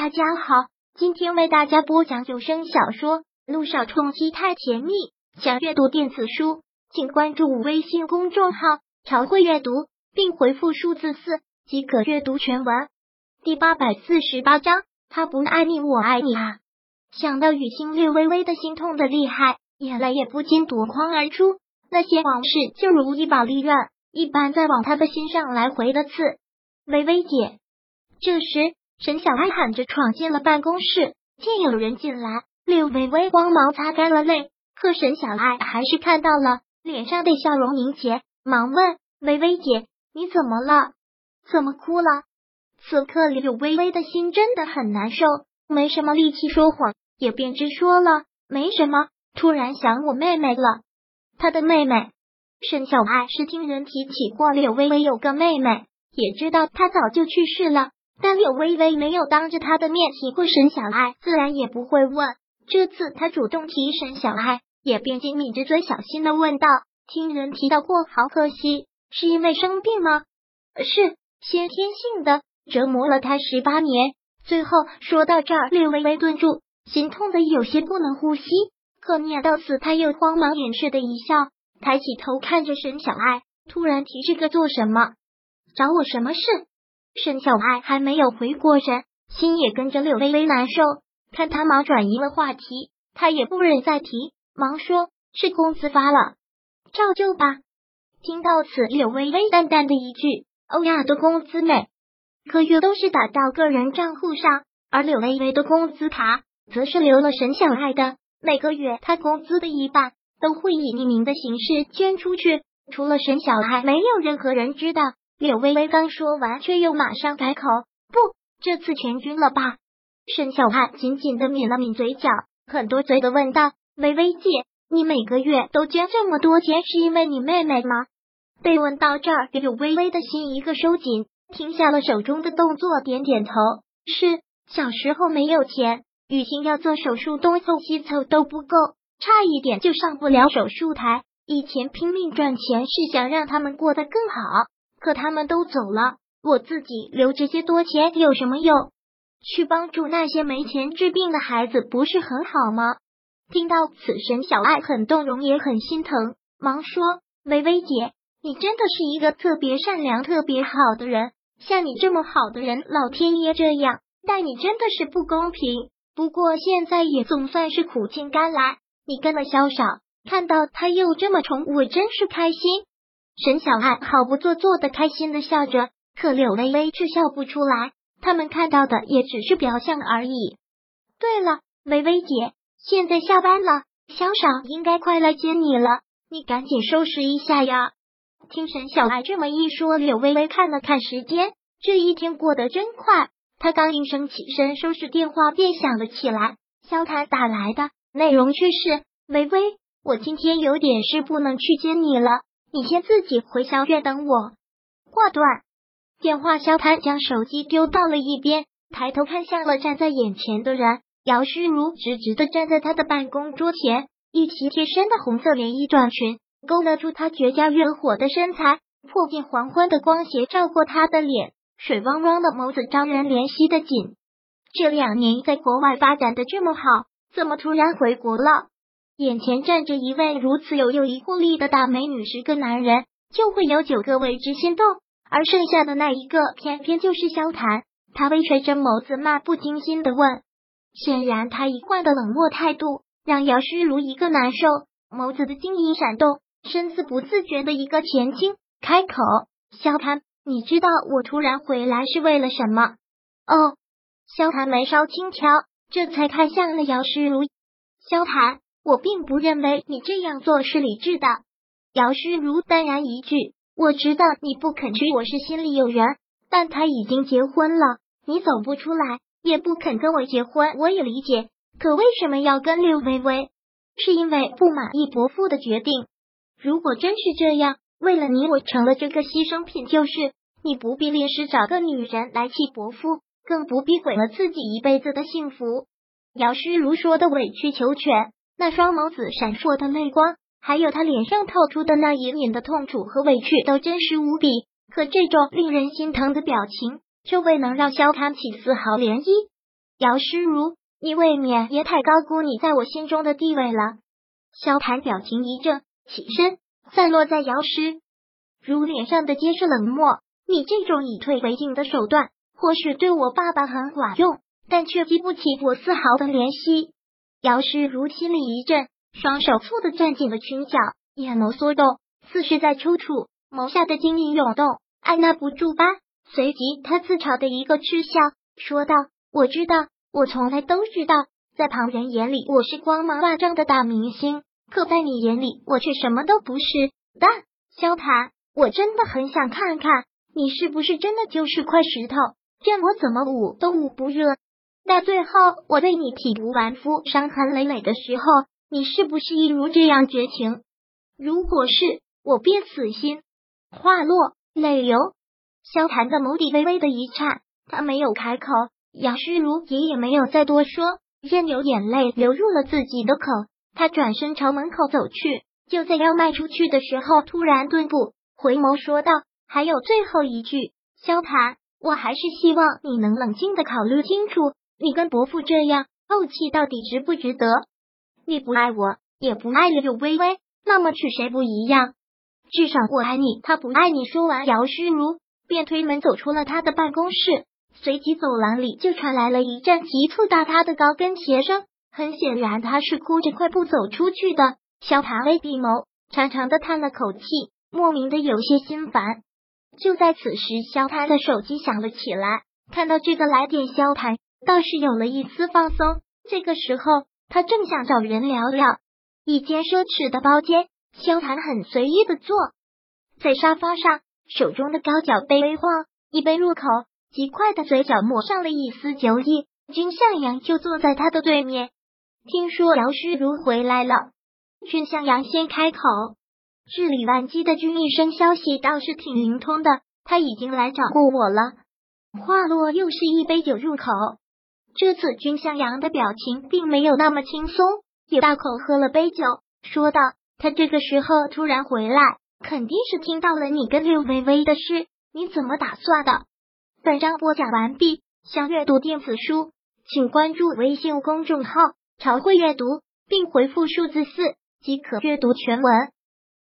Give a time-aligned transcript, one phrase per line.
[0.00, 0.54] 大家好，
[0.94, 4.92] 今天为大家播讲有声小说《路上冲击太甜蜜》。
[5.42, 8.60] 想阅读电子书，请关注微信公众号
[9.02, 9.72] “朝会阅读”，
[10.14, 12.88] 并回复数字四即可阅读全文。
[13.42, 16.58] 第八百四十八章，他不爱你，我爱你啊！
[17.10, 21.58] 想到雨欣略微微的心痛的厉害，眼泪也不禁夺眶而出。
[21.90, 23.74] 那些往事就如一把利刃，
[24.12, 26.12] 一般在往他的心上来回的刺。
[26.86, 27.58] 微微姐，
[28.20, 28.76] 这时。
[28.98, 40.90] 沈小爱喊着闯进了办公室，见有人进来，柳微微慌忙擦干了泪，可沈小爱还是看到了脸上的笑容凝结，忙问：“微微姐，你怎么了？
[41.48, 42.22] 怎么哭了？”
[42.90, 45.26] 此刻柳微微的心真的很难受，
[45.68, 50.80] 没什么力气说谎，也便直说了：“没什么，突然想我妹妹了。”
[51.38, 52.10] 她的妹妹
[52.68, 57.90] 沈小爱是听人提起过柳微微有个妹妹，也知道她早就去世了。
[58.20, 62.28] 但柳微微没有当着他的面提过沈小爱，自然也不会问。
[62.68, 66.66] 这次他主动提沈小爱，也便紧抿着嘴，小心的问道
[67.06, 70.22] ：“听人提到过，好可惜，是因为生病吗
[70.76, 74.12] ？”“是先天性的，折磨了他十八年。”
[74.44, 78.42] 最后说到这儿，柳微微顿住，心痛的有些不能呼吸。
[79.00, 81.48] 可念到此，他又慌忙掩饰的一笑，
[81.80, 85.12] 抬起头看着沈小爱，突然提这个做什么？
[85.76, 86.40] 找我什么事？
[87.22, 90.82] 沈小爱还没有回过神，心也跟着柳微微难受。
[91.32, 94.06] 看他忙转移了话题，他也不忍再提，
[94.54, 96.34] 忙说：“是工资发了，
[96.92, 97.56] 照旧吧。”
[98.22, 101.86] 听到此，柳微微淡淡的一句：“欧亚的工资每
[102.50, 115.02] 个月都是打到个人账户上，而柳微微的工资卡则是留了沈小爱的，每个月他工资的一半都会以匿名的形式捐出去，除了沈小爱，没有任何人知道。”
[115.38, 117.62] 柳微微刚说完，却又马上改口
[118.12, 118.18] ：“不，
[118.60, 119.76] 这次全军了吧？”
[120.26, 122.28] 沈小爱紧紧的抿了抿嘴角，
[122.66, 124.50] 很多嘴的问道：“微微姐，
[124.90, 128.06] 你每个月都捐这么多钱，是因为你妹妹吗？”
[128.62, 133.52] 被问到这儿，柳微微的心一个收紧，停下了手中的动作，点点头
[134.06, 138.76] ：“是小时候没有钱，雨欣要做手术，东凑西凑都不够，
[139.20, 141.22] 差一点就上不了手术台。
[141.46, 144.42] 以前拼命赚钱，是想让他们过得更好。”
[145.00, 148.92] 可他们都走了，我自己留这些多钱有什么用？
[149.40, 152.96] 去帮助那些没钱治病的孩子，不是很好吗？
[153.52, 157.02] 听到此，神小爱很动容，也很心疼，忙说
[157.46, 161.30] ：“薇薇姐，你真的是一个特别善良、特别好的人。
[161.60, 165.88] 像你这么好的人，老天爷这样待你，真的是不公平。
[166.14, 169.84] 不过现在也总算是苦尽甘来，你跟了萧少，
[170.28, 172.60] 看到他又这么宠我，真是开心。”
[173.44, 175.90] 沈小爱好不做作的开心的笑着，
[176.20, 177.92] 可柳微微却笑不出来。
[178.20, 180.56] 他们看到的也只是表象而已。
[181.20, 187.92] 对了，微微姐，现在下班了，小爽应该快来接你了，你赶紧收拾一下呀。
[188.50, 193.28] 听沈小爱这么一说，柳微微看了看时间，这一天过得真快。
[193.60, 196.56] 她刚应声起身收拾，电话便响了起来。
[196.88, 202.30] 萧谈打来的，内容却是：微微，我今天有点事，不能去接你了。
[202.72, 204.52] 你先自己回小院等我。
[205.10, 205.62] 挂断
[206.20, 211.00] 电话，萧谭将手机丢到了一边，抬头看向了站在眼前的人。
[211.24, 224.16] 姚诗如直直的站在他的办公桌前，一袭贴身的红色连衣短裙勾勒出她绝佳热火的身材，破镜黄昏的光斜照过她的脸，水汪汪的眸子招人怜惜的紧。
[224.72, 226.80] 这两年在国外发展的这么好，
[227.34, 228.68] 怎么突然回国了？
[229.18, 234.86] 眼前站着一位如此有诱惑力的大美女，十个男人就会有九个为之心动，
[235.28, 237.82] 而剩下的那一个偏偏就是萧谈。
[238.14, 240.42] 他微垂着眸子，漫不经心的问。
[240.94, 244.68] 显然，他一贯的冷漠态度让姚诗如一个难受，
[245.10, 249.14] 眸子的晶莹闪动，身子不自觉的一个前倾，开口
[249.82, 252.94] ：“萧谈，你知道我突然回来是为了什么？”
[253.50, 253.74] 哦，
[254.28, 255.50] 萧谈眉梢轻挑，
[255.90, 257.42] 这才看向了姚诗如。
[258.08, 258.60] 萧谈。
[258.84, 261.26] 我并不认为你这样做是理智的，
[261.92, 263.36] 姚诗如淡然一句
[263.76, 266.06] ：“我知道你不肯娶我是心里有人，
[266.48, 271.48] 但他已经结婚了，你走不出来，也不肯跟我结婚，我也理解。
[271.78, 273.50] 可为什么要跟刘微微？
[273.96, 276.06] 是因为不满意伯父的决定？
[276.60, 280.12] 如果真是这样，为了你，我成了这个牺牲品，就是
[280.64, 285.86] 你不必临时找个女人来气伯父，更不必毁了自己一辈子的幸福。”
[286.34, 288.32] 姚诗如说的委曲求全。
[288.58, 294.48] 那双眸子闪烁的泪光，还有他脸上透出的那隐隐的痛楚和委屈，都真实无比。
[294.92, 299.30] 可这种令人心疼的表情，却未能让萧谈起丝毫涟漪。
[299.98, 303.98] 姚诗如，你未免也太高估你在我心中的地位了。
[304.52, 306.58] 萧谈表情一正，起身
[306.90, 308.00] 散落在姚诗
[308.64, 310.18] 如脸上的皆是冷漠。
[310.48, 314.38] 你这种以退为进的手段，或许对我爸爸很管用，
[314.68, 316.90] 但却激不起我丝毫的怜惜。
[317.40, 320.76] 姚诗如心里一震，双手蹙的攥紧了裙角，
[321.14, 321.86] 眼眸缩动，
[322.32, 324.66] 似是在抽搐，眸下的晶莹涌动，
[325.00, 325.84] 按捺不住吧。
[326.34, 328.18] 随即，他自嘲的一个嗤笑，
[328.56, 328.94] 说道
[329.32, 331.14] ：“我知道，我从来都知道，
[331.56, 336.64] 在旁人眼里我是光芒万丈的大明星，可在你眼里，我却什么都不是。
[337.20, 337.30] 但
[337.76, 340.04] 萧谈，我真的很想看看。”
[340.34, 342.16] 你是不是真的就是块石头？
[342.64, 344.36] 任我怎么捂都捂不热。
[344.88, 345.30] 到最后
[345.68, 348.24] 我对你体无完肤、伤痕累累的时候，
[348.70, 350.62] 你是不是一如这样绝情？
[351.16, 351.74] 如果是，
[352.24, 353.20] 我便死心。
[353.70, 354.98] 话落，泪流。
[355.62, 358.46] 萧谈的眸底微微的一颤，他没有开口，
[358.92, 360.84] 杨诗如也也没有再多说，
[361.20, 363.26] 任由眼泪流入了自己的口。
[363.74, 369.12] 他转身朝门口走去，就在要迈出去的时候，突然顿步，回眸说道。
[369.46, 377.46] 还有最后一句，萧谈，我还是希望你能冷静的考虑清楚，你跟伯父这样怄气到底值不值得？
[378.24, 381.94] 你不爱我，也不爱柳微微，那么娶谁不一样？
[382.50, 384.04] 至少我爱你，他不爱你。
[384.04, 387.44] 说完，姚诗如便推门走出了他的办公室，
[387.74, 391.64] 随即走廊里就传来了一阵急促大踏的高跟鞋声。
[391.90, 394.56] 很显然，他是哭着快步走出去的。
[394.80, 397.24] 萧谈微闭眸，长长的叹了口气，
[397.72, 399.02] 莫名的有些心烦。
[399.78, 402.42] 就在此时，萧谈的手机响了起来。
[402.70, 404.16] 看到这个来电，萧谈
[404.46, 406.00] 倒是有了一丝放松。
[406.28, 408.78] 这个时候，他正想找人聊聊。
[409.24, 412.36] 一间奢侈的包间，萧谈很随意的坐
[413.20, 416.62] 在沙发上，手中的高脚杯微晃，一杯入口，
[417.10, 419.46] 极快的嘴角抹上了一丝酒意。
[419.72, 421.68] 君向阳就坐在他的对面。
[422.24, 423.94] 听说姚诗如回来了，
[424.66, 425.78] 君向阳先开口。
[426.74, 429.70] 日理万机的君一生消息倒是挺灵通的，
[430.04, 431.52] 他已经来找过我了。
[432.24, 433.84] 话落，又是一杯酒入口。
[434.78, 437.66] 这次君向阳的表情并没有那么轻松，
[438.06, 439.24] 也大口喝了杯酒，
[439.62, 440.00] 说道
[440.38, 442.00] ：“他这个时候突然回来，
[442.38, 444.86] 肯定是听到了你跟六微微的事。
[445.12, 446.26] 你怎么打算的？”
[446.84, 448.02] 本章播讲完毕。
[448.22, 449.50] 想阅读电子书，
[449.88, 451.50] 请关注微信公众号
[451.98, 452.64] “朝会阅读”，
[453.08, 455.72] 并回复数字四即可阅读全文。